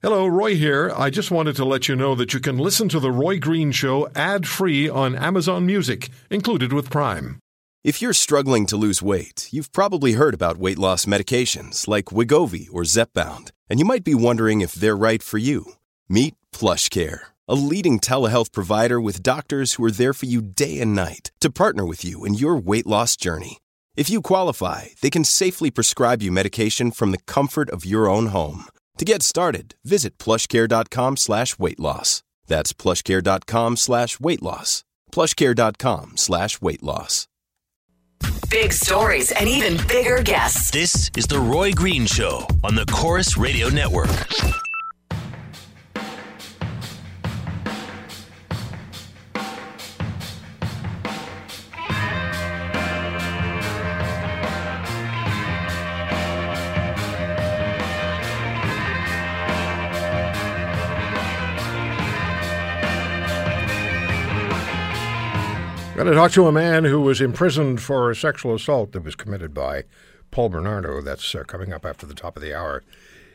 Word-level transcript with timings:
Hello, 0.00 0.28
Roy 0.28 0.54
here. 0.54 0.92
I 0.96 1.10
just 1.10 1.32
wanted 1.32 1.56
to 1.56 1.64
let 1.64 1.88
you 1.88 1.96
know 1.96 2.14
that 2.14 2.32
you 2.32 2.38
can 2.38 2.56
listen 2.56 2.88
to 2.90 3.00
The 3.00 3.10
Roy 3.10 3.40
Green 3.40 3.72
Show 3.72 4.08
ad 4.14 4.46
free 4.46 4.88
on 4.88 5.16
Amazon 5.16 5.66
Music, 5.66 6.08
included 6.30 6.72
with 6.72 6.88
Prime. 6.88 7.40
If 7.82 8.00
you're 8.00 8.12
struggling 8.12 8.64
to 8.66 8.76
lose 8.76 9.02
weight, 9.02 9.48
you've 9.50 9.72
probably 9.72 10.12
heard 10.12 10.34
about 10.34 10.56
weight 10.56 10.78
loss 10.78 11.04
medications 11.04 11.88
like 11.88 12.12
Wegovy 12.16 12.68
or 12.70 12.82
Zepbound, 12.82 13.50
and 13.68 13.80
you 13.80 13.84
might 13.84 14.04
be 14.04 14.14
wondering 14.14 14.60
if 14.60 14.72
they're 14.72 14.96
right 14.96 15.20
for 15.20 15.38
you. 15.38 15.72
Meet 16.08 16.36
PlushCare, 16.52 17.20
a 17.48 17.56
leading 17.56 17.98
telehealth 17.98 18.52
provider 18.52 19.00
with 19.00 19.24
doctors 19.24 19.72
who 19.72 19.84
are 19.84 19.90
there 19.90 20.14
for 20.14 20.26
you 20.26 20.40
day 20.40 20.80
and 20.80 20.94
night 20.94 21.32
to 21.40 21.50
partner 21.50 21.84
with 21.84 22.04
you 22.04 22.24
in 22.24 22.34
your 22.34 22.56
weight 22.56 22.86
loss 22.86 23.16
journey. 23.16 23.58
If 23.96 24.08
you 24.08 24.22
qualify, 24.22 24.90
they 25.02 25.10
can 25.10 25.24
safely 25.24 25.72
prescribe 25.72 26.22
you 26.22 26.30
medication 26.30 26.92
from 26.92 27.10
the 27.10 27.24
comfort 27.26 27.68
of 27.70 27.84
your 27.84 28.08
own 28.08 28.26
home. 28.26 28.66
To 28.98 29.04
get 29.04 29.22
started, 29.22 29.76
visit 29.84 30.18
plushcare.com 30.18 31.16
slash 31.16 31.56
weight 31.56 31.78
loss. 31.78 32.24
That's 32.46 32.72
plushcare.com 32.72 33.76
slash 33.76 34.18
weight 34.18 34.42
loss. 34.42 34.82
Plushcare.com 35.12 36.16
slash 36.16 36.60
weight 36.60 36.82
loss. 36.82 37.28
Big 38.50 38.72
stories 38.72 39.30
and 39.30 39.48
even 39.48 39.76
bigger 39.86 40.22
guests. 40.22 40.70
This 40.72 41.10
is 41.16 41.26
The 41.26 41.38
Roy 41.38 41.70
Green 41.72 42.06
Show 42.06 42.44
on 42.64 42.74
the 42.74 42.86
Corus 42.86 43.36
Radio 43.36 43.68
Network. 43.68 44.08
Going 65.98 66.06
to 66.06 66.14
talk 66.14 66.30
to 66.30 66.46
a 66.46 66.52
man 66.52 66.84
who 66.84 67.00
was 67.00 67.20
imprisoned 67.20 67.82
for 67.82 68.08
a 68.08 68.14
sexual 68.14 68.54
assault 68.54 68.92
that 68.92 69.02
was 69.02 69.16
committed 69.16 69.52
by 69.52 69.82
Paul 70.30 70.48
Bernardo. 70.48 71.02
That's 71.02 71.34
uh, 71.34 71.42
coming 71.42 71.72
up 71.72 71.84
after 71.84 72.06
the 72.06 72.14
top 72.14 72.36
of 72.36 72.42
the 72.42 72.54
hour. 72.56 72.84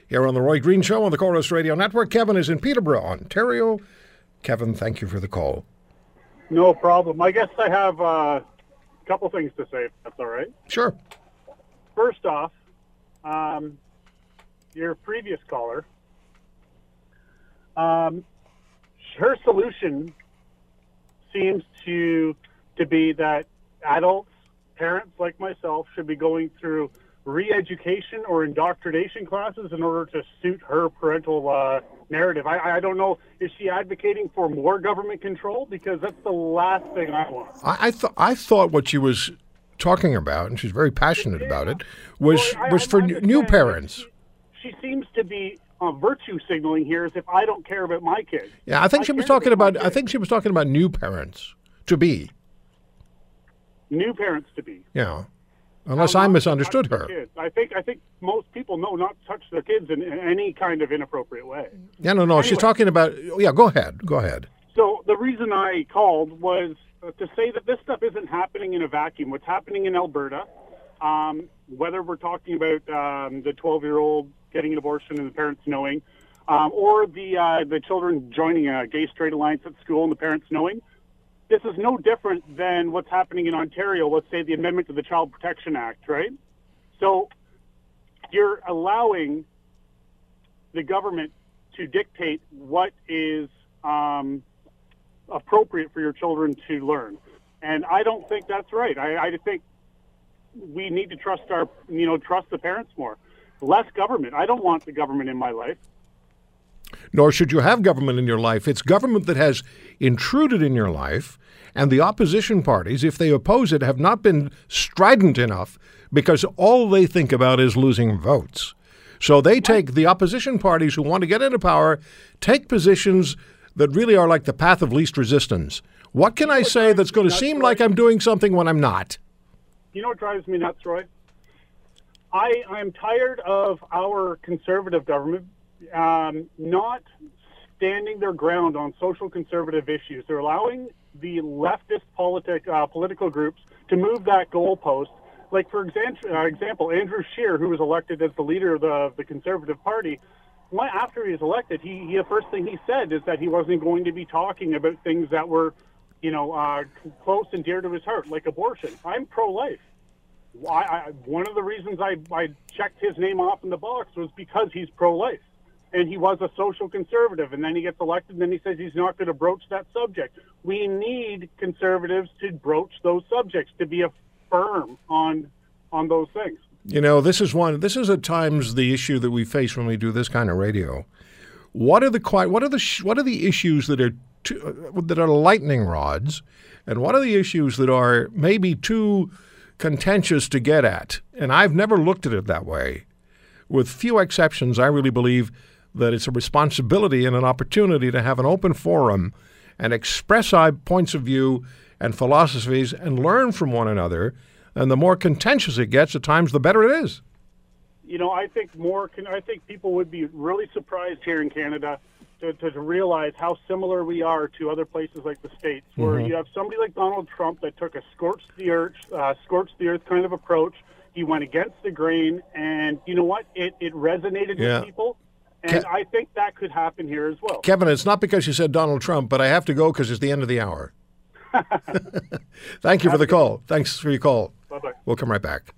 Here 0.07 0.25
on 0.25 0.33
the 0.33 0.39
Roy 0.39 0.61
Green 0.61 0.81
Show 0.81 1.03
on 1.03 1.11
the 1.11 1.17
Corus 1.17 1.51
Radio 1.51 1.75
Network. 1.75 2.09
Kevin 2.09 2.37
is 2.37 2.47
in 2.47 2.59
Peterborough, 2.59 3.03
Ontario. 3.03 3.79
Kevin, 4.43 4.73
thank 4.73 5.01
you 5.01 5.09
for 5.09 5.19
the 5.19 5.27
call. 5.27 5.65
No 6.49 6.73
problem. 6.73 7.21
I 7.21 7.31
guess 7.31 7.49
I 7.59 7.67
have 7.67 7.99
uh, 7.99 8.39
a 8.39 8.43
couple 9.07 9.29
things 9.29 9.51
to 9.57 9.67
say, 9.69 9.83
if 9.83 9.91
that's 10.05 10.17
all 10.17 10.27
right. 10.27 10.49
Sure. 10.69 10.95
First 11.93 12.25
off, 12.25 12.53
um, 13.25 13.77
your 14.73 14.95
previous 14.95 15.41
caller, 15.49 15.83
um, 17.75 18.23
her 19.17 19.35
solution 19.43 20.15
seems 21.33 21.61
to 21.83 22.37
to 22.77 22.85
be 22.85 23.13
that 23.13 23.45
adults, 23.85 24.29
parents 24.75 25.11
like 25.19 25.39
myself, 25.39 25.87
should 25.95 26.07
be 26.07 26.15
going 26.15 26.49
through 26.59 26.89
re-education 27.25 28.23
or 28.27 28.43
indoctrination 28.43 29.25
classes 29.25 29.71
in 29.71 29.81
order 29.81 30.05
to 30.11 30.21
suit 30.41 30.61
her 30.67 30.89
parental 30.89 31.49
uh, 31.49 31.79
narrative. 32.09 32.45
I, 32.45 32.75
I 32.75 32.79
don't 32.79 32.97
know. 32.97 33.17
Is 33.39 33.49
she 33.57 33.69
advocating 33.69 34.29
for 34.35 34.49
more 34.49 34.77
government 34.79 35.21
control? 35.21 35.65
Because 35.69 35.99
that's 36.01 36.21
the 36.23 36.31
last 36.31 36.85
thing 36.93 37.11
I 37.11 37.29
want. 37.29 37.51
I, 37.63 37.87
I 37.87 37.91
thought 37.91 38.13
I 38.17 38.35
thought 38.35 38.71
what 38.71 38.87
she 38.89 38.97
was 38.97 39.31
talking 39.79 40.15
about, 40.15 40.49
and 40.49 40.59
she's 40.59 40.71
very 40.71 40.91
passionate 40.91 41.41
about 41.41 41.67
it, 41.67 41.83
was 42.19 42.39
Well, 42.55 42.65
I- 42.65 42.73
was 42.73 42.83
I 42.83 42.87
for 42.87 43.01
n- 43.01 43.19
new 43.21 43.43
parents. 43.43 44.05
She, 44.61 44.69
she 44.69 44.75
seems 44.81 45.05
to 45.15 45.23
be 45.23 45.57
uh, 45.81 45.91
virtue 45.93 46.39
signaling 46.47 46.85
here 46.85 47.05
as 47.05 47.11
if 47.15 47.27
I 47.27 47.45
don't 47.45 47.65
care 47.67 47.83
about 47.83 48.03
my 48.03 48.21
kids. 48.23 48.49
Yeah, 48.65 48.83
I 48.83 48.87
think 48.87 49.05
she 49.05 49.11
was 49.11 49.25
talking 49.25 49.51
about. 49.53 49.77
I 49.77 49.89
think 49.89 50.09
she 50.09 50.17
was 50.17 50.27
talking 50.29 50.49
about 50.49 50.67
new 50.67 50.89
parents 50.89 51.55
to 51.87 51.97
be. 51.97 52.29
New 53.93 54.13
parents 54.13 54.49
to 54.55 54.63
be. 54.63 54.83
Yeah, 54.93 55.23
unless 55.85 56.15
I 56.15 56.27
misunderstood 56.27 56.87
her. 56.87 57.05
kids. 57.05 57.31
I 57.37 57.49
think 57.49 57.73
I 57.75 57.81
think 57.81 58.01
most 58.21 58.51
people 58.51 58.77
know 58.77 58.95
not 58.95 59.15
to 59.21 59.27
touch 59.27 59.43
their 59.51 59.61
kids 59.61 59.89
in, 59.89 60.01
in 60.01 60.19
any 60.19 60.53
kind 60.53 60.81
of 60.81 60.91
inappropriate 60.91 61.47
way. 61.47 61.67
Yeah, 61.99 62.13
no, 62.13 62.25
no. 62.25 62.41
She's 62.41 62.57
talking 62.57 62.87
about. 62.87 63.13
Yeah, 63.37 63.51
go 63.51 63.67
ahead. 63.67 64.05
Go 64.05 64.15
ahead. 64.15 64.47
So 64.75 65.03
the 65.05 65.15
reason 65.15 65.53
I 65.53 65.85
called 65.91 66.41
was 66.41 66.75
uh, 67.03 67.11
to 67.11 67.27
say 67.35 67.51
that 67.51 67.65
this 67.65 67.77
stuff 67.83 68.01
isn't 68.01 68.27
happening 68.27 68.73
in 68.73 68.81
a 68.81 68.87
vacuum. 68.87 69.29
What's 69.29 69.45
happening 69.45 69.85
in 69.85 69.95
Alberta, 69.95 70.45
um, 71.01 71.49
whether 71.67 72.01
we're 72.01 72.15
talking 72.15 72.55
about 72.55 72.81
um, 72.89 73.43
the 73.43 73.51
12-year-old 73.51 74.31
getting 74.51 74.71
an 74.71 74.77
abortion 74.77 75.19
and 75.19 75.27
the 75.27 75.33
parents 75.33 75.61
knowing, 75.65 76.01
um, 76.47 76.71
or 76.73 77.07
the 77.07 77.37
uh, 77.37 77.63
the 77.65 77.79
children 77.79 78.31
joining 78.35 78.67
a 78.67 78.87
gay 78.87 79.07
straight 79.11 79.33
alliance 79.33 79.61
at 79.65 79.73
school 79.81 80.03
and 80.03 80.11
the 80.11 80.15
parents 80.15 80.47
knowing, 80.49 80.81
this 81.53 81.71
is 81.71 81.77
no 81.77 81.97
different 81.97 82.57
than 82.57 82.91
what's 82.91 83.09
happening 83.11 83.45
in 83.45 83.53
Ontario. 83.53 84.09
Let's 84.09 84.25
say 84.31 84.41
the 84.41 84.53
amendment 84.53 84.87
to 84.87 84.93
the 84.93 85.03
Child 85.03 85.31
Protection 85.31 85.75
Act, 85.75 86.09
right? 86.09 86.31
So 86.99 87.29
you're 88.31 88.59
allowing 88.67 89.45
the 90.73 90.81
government 90.81 91.31
to 91.75 91.85
dictate 91.85 92.41
what 92.49 92.91
is 93.07 93.49
um, 93.83 94.41
appropriate 95.29 95.93
for 95.93 96.01
your 96.01 96.11
children 96.11 96.55
to 96.67 96.83
learn. 96.83 97.19
And 97.61 97.85
I 97.85 98.01
don't 98.01 98.27
think 98.27 98.47
that's 98.47 98.73
right. 98.73 98.97
I, 98.97 99.27
I 99.27 99.37
think 99.45 99.61
we 100.55 100.89
need 100.89 101.11
to 101.11 101.15
trust 101.15 101.43
our, 101.51 101.69
you 101.87 102.07
know, 102.07 102.17
trust 102.17 102.49
the 102.49 102.57
parents 102.57 102.91
more. 102.97 103.17
Less 103.61 103.85
government. 103.93 104.33
I 104.33 104.47
don't 104.47 104.63
want 104.63 104.85
the 104.85 104.91
government 104.91 105.29
in 105.29 105.37
my 105.37 105.51
life. 105.51 105.77
Nor 107.13 107.31
should 107.31 107.51
you 107.51 107.59
have 107.59 107.83
government 107.83 108.19
in 108.19 108.27
your 108.27 108.39
life. 108.39 108.67
It's 108.67 108.81
government 108.81 109.27
that 109.27 109.37
has 109.37 109.63
intruded 109.99 110.61
in 110.61 110.73
your 110.73 110.89
life, 110.89 111.37
and 111.75 111.89
the 111.89 112.01
opposition 112.01 112.63
parties, 112.63 113.03
if 113.03 113.17
they 113.17 113.29
oppose 113.29 113.71
it, 113.71 113.81
have 113.81 113.99
not 113.99 114.21
been 114.21 114.51
strident 114.67 115.37
enough 115.37 115.77
because 116.11 116.43
all 116.57 116.89
they 116.89 117.05
think 117.05 117.31
about 117.31 117.59
is 117.59 117.77
losing 117.77 118.19
votes. 118.19 118.73
So 119.19 119.39
they 119.39 119.61
take 119.61 119.93
the 119.93 120.05
opposition 120.05 120.59
parties 120.59 120.95
who 120.95 121.01
want 121.01 121.21
to 121.21 121.27
get 121.27 121.41
into 121.41 121.57
power, 121.57 121.99
take 122.41 122.67
positions 122.67 123.37
that 123.75 123.89
really 123.89 124.15
are 124.15 124.27
like 124.27 124.43
the 124.43 124.53
path 124.53 124.81
of 124.81 124.91
least 124.91 125.17
resistance. 125.17 125.81
What 126.11 126.35
can 126.35 126.51
I 126.51 126.61
say 126.61 126.93
that's 126.93 127.09
going 127.09 127.29
to 127.29 127.33
seem 127.33 127.59
like 127.59 127.79
I'm 127.79 127.95
doing 127.95 128.19
something 128.19 128.53
when 128.53 128.67
I'm 128.67 128.79
not? 128.79 129.17
You 129.93 130.01
know 130.01 130.09
what 130.09 130.19
drives 130.19 130.47
me 130.47 130.57
nuts, 130.57 130.85
Roy? 130.85 131.05
I 132.33 132.63
I'm 132.69 132.91
tired 132.91 133.39
of 133.45 133.83
our 133.91 134.37
conservative 134.41 135.05
government 135.05 135.45
um, 135.93 136.49
not 136.57 137.03
standing 137.77 138.19
their 138.19 138.33
ground 138.33 138.77
on 138.77 138.93
social 138.99 139.29
conservative 139.29 139.89
issues. 139.89 140.23
They're 140.27 140.37
allowing 140.39 140.89
the 141.19 141.37
leftist 141.39 142.01
politic 142.15 142.67
uh, 142.67 142.85
political 142.87 143.29
groups 143.29 143.61
to 143.89 143.95
move 143.95 144.25
that 144.25 144.49
goalpost. 144.51 145.09
Like 145.51 145.69
for 145.69 145.85
example, 145.85 146.33
uh, 146.33 146.45
example, 146.45 146.91
Andrew 146.91 147.23
Scheer, 147.35 147.57
who 147.57 147.69
was 147.69 147.79
elected 147.79 148.21
as 148.21 148.31
the 148.35 148.41
leader 148.41 148.75
of 148.75 148.81
the, 148.81 149.13
the 149.17 149.23
Conservative 149.23 149.81
Party, 149.83 150.19
after 150.81 151.25
he 151.25 151.33
was 151.33 151.41
elected, 151.41 151.81
he, 151.81 152.05
he 152.07 152.17
the 152.17 152.23
first 152.23 152.47
thing 152.49 152.65
he 152.65 152.79
said 152.87 153.11
is 153.13 153.21
that 153.25 153.39
he 153.39 153.47
wasn't 153.47 153.81
going 153.81 154.05
to 154.05 154.11
be 154.11 154.25
talking 154.25 154.73
about 154.73 154.95
things 155.03 155.29
that 155.29 155.47
were, 155.47 155.73
you 156.21 156.31
know, 156.31 156.51
uh, 156.53 156.83
close 157.23 157.45
and 157.51 157.63
dear 157.63 157.81
to 157.81 157.91
his 157.91 158.03
heart, 158.03 158.27
like 158.27 158.45
abortion. 158.47 158.89
I'm 159.05 159.25
pro-life. 159.25 159.79
I, 160.69 160.73
I, 160.73 161.11
one 161.25 161.47
of 161.47 161.55
the 161.55 161.63
reasons 161.63 161.99
I, 161.99 162.15
I 162.33 162.47
checked 162.75 162.99
his 163.01 163.17
name 163.17 163.39
off 163.39 163.63
in 163.63 163.69
the 163.69 163.77
box 163.77 164.15
was 164.15 164.29
because 164.35 164.69
he's 164.73 164.89
pro-life, 164.89 165.41
and 165.93 166.09
he 166.09 166.17
was 166.17 166.39
a 166.41 166.49
social 166.57 166.89
conservative. 166.89 167.53
And 167.53 167.63
then 167.63 167.75
he 167.75 167.83
gets 167.83 167.97
elected, 168.01 168.35
and 168.35 168.41
then 168.41 168.51
he 168.51 168.59
says 168.63 168.77
he's 168.77 168.95
not 168.95 169.17
going 169.17 169.27
to 169.27 169.33
broach 169.33 169.63
that 169.69 169.85
subject. 169.93 170.37
We 170.63 170.87
need 170.87 171.49
conservatives 171.57 172.29
to 172.41 172.51
broach 172.51 172.91
those 173.03 173.23
subjects 173.29 173.71
to 173.79 173.85
be 173.85 174.03
firm 174.49 174.97
on 175.09 175.49
on 175.91 176.07
those 176.07 176.27
things. 176.33 176.57
You 176.85 176.99
know, 176.99 177.21
this 177.21 177.39
is 177.39 177.53
one. 177.53 177.79
This 177.79 177.95
is 177.95 178.09
at 178.09 178.23
times 178.23 178.75
the 178.75 178.93
issue 178.93 179.19
that 179.19 179.31
we 179.31 179.45
face 179.45 179.77
when 179.77 179.85
we 179.85 179.95
do 179.95 180.11
this 180.11 180.27
kind 180.27 180.49
of 180.49 180.57
radio. 180.57 181.05
What 181.71 182.03
are 182.03 182.09
the 182.09 182.19
what 182.19 182.63
are 182.63 182.69
the 182.69 183.01
what 183.03 183.17
are 183.17 183.23
the 183.23 183.47
issues 183.47 183.87
that 183.87 184.01
are 184.01 184.13
too, 184.43 184.91
uh, 184.95 185.01
that 185.01 185.19
are 185.19 185.27
lightning 185.27 185.83
rods, 185.83 186.43
and 186.85 186.99
what 186.99 187.15
are 187.15 187.21
the 187.21 187.35
issues 187.35 187.77
that 187.77 187.89
are 187.89 188.29
maybe 188.33 188.75
too 188.75 189.31
contentious 189.77 190.49
to 190.49 190.59
get 190.59 190.83
at? 190.83 191.21
And 191.37 191.53
I've 191.53 191.73
never 191.73 191.97
looked 191.97 192.25
at 192.25 192.33
it 192.33 192.47
that 192.47 192.65
way. 192.65 193.05
With 193.69 193.87
few 193.87 194.19
exceptions, 194.19 194.77
I 194.77 194.87
really 194.87 195.09
believe 195.09 195.51
that 195.95 196.13
it's 196.13 196.27
a 196.27 196.31
responsibility 196.31 197.25
and 197.25 197.35
an 197.35 197.43
opportunity 197.43 198.11
to 198.11 198.21
have 198.21 198.39
an 198.39 198.45
open 198.45 198.73
forum 198.73 199.33
and 199.79 199.93
express 199.93 200.53
our 200.53 200.71
points 200.71 201.13
of 201.13 201.23
view 201.23 201.65
and 201.99 202.15
philosophies 202.15 202.93
and 202.93 203.19
learn 203.19 203.51
from 203.51 203.71
one 203.71 203.87
another. 203.87 204.33
And 204.75 204.89
the 204.89 204.97
more 204.97 205.15
contentious 205.15 205.77
it 205.77 205.87
gets, 205.87 206.15
at 206.15 206.23
times, 206.23 206.51
the 206.51 206.59
better 206.59 206.83
it 206.83 207.03
is. 207.03 207.21
you 208.05 208.17
know, 208.17 208.31
I 208.31 208.47
think 208.47 208.75
more. 208.77 209.07
Can, 209.07 209.27
I 209.27 209.39
think 209.39 209.65
people 209.67 209.93
would 209.93 210.11
be 210.11 210.25
really 210.25 210.67
surprised 210.73 211.21
here 211.23 211.41
in 211.41 211.49
Canada 211.49 211.99
to, 212.41 212.53
to, 212.53 212.71
to 212.71 212.79
realize 212.81 213.33
how 213.35 213.57
similar 213.67 214.03
we 214.03 214.21
are 214.21 214.47
to 214.59 214.69
other 214.69 214.85
places 214.85 215.21
like 215.23 215.41
the 215.41 215.49
states, 215.57 215.85
where 215.95 216.19
you 216.19 216.35
have 216.35 216.45
somebody 216.53 216.77
like 216.79 216.93
Donald 216.95 217.27
Trump 217.35 217.61
that 217.61 217.77
took 217.77 217.95
a 217.95 218.01
scorched 218.15 218.51
the 218.57 218.71
earth, 218.71 218.93
uh, 219.15 219.33
scorched 219.45 219.73
the 219.79 219.87
earth 219.87 220.01
kind 220.05 220.25
of 220.25 220.31
approach. 220.33 220.73
He 221.13 221.23
went 221.23 221.43
against 221.43 221.75
the 221.83 221.91
grain, 221.91 222.41
and 222.55 222.99
you 223.05 223.13
know 223.15 223.23
what? 223.23 223.45
It 223.55 223.75
it 223.79 223.93
resonated 223.93 224.57
Yeah. 224.57 224.79
with 224.79 224.85
people. 224.87 225.17
And 225.63 225.83
Ke- 225.83 225.87
I 225.87 226.03
think 226.05 226.29
that 226.35 226.55
could 226.55 226.71
happen 226.71 227.07
here 227.07 227.27
as 227.27 227.37
well. 227.41 227.59
Kevin, 227.61 227.87
it's 227.87 228.05
not 228.05 228.19
because 228.19 228.47
you 228.47 228.53
said 228.53 228.71
Donald 228.71 229.01
Trump, 229.01 229.29
but 229.29 229.39
I 229.41 229.47
have 229.47 229.65
to 229.65 229.73
go 229.73 229.91
because 229.91 230.11
it's 230.11 230.19
the 230.19 230.31
end 230.31 230.41
of 230.41 230.47
the 230.47 230.59
hour. 230.59 230.93
Thank 232.81 233.03
you 233.03 233.09
for 233.11 233.17
the 233.17 233.27
call. 233.27 233.61
Thanks 233.67 233.97
for 233.97 234.09
your 234.09 234.19
call. 234.19 234.53
Bye 234.69 234.79
bye. 234.79 234.91
We'll 235.05 235.15
come 235.15 235.31
right 235.31 235.41
back. 235.41 235.73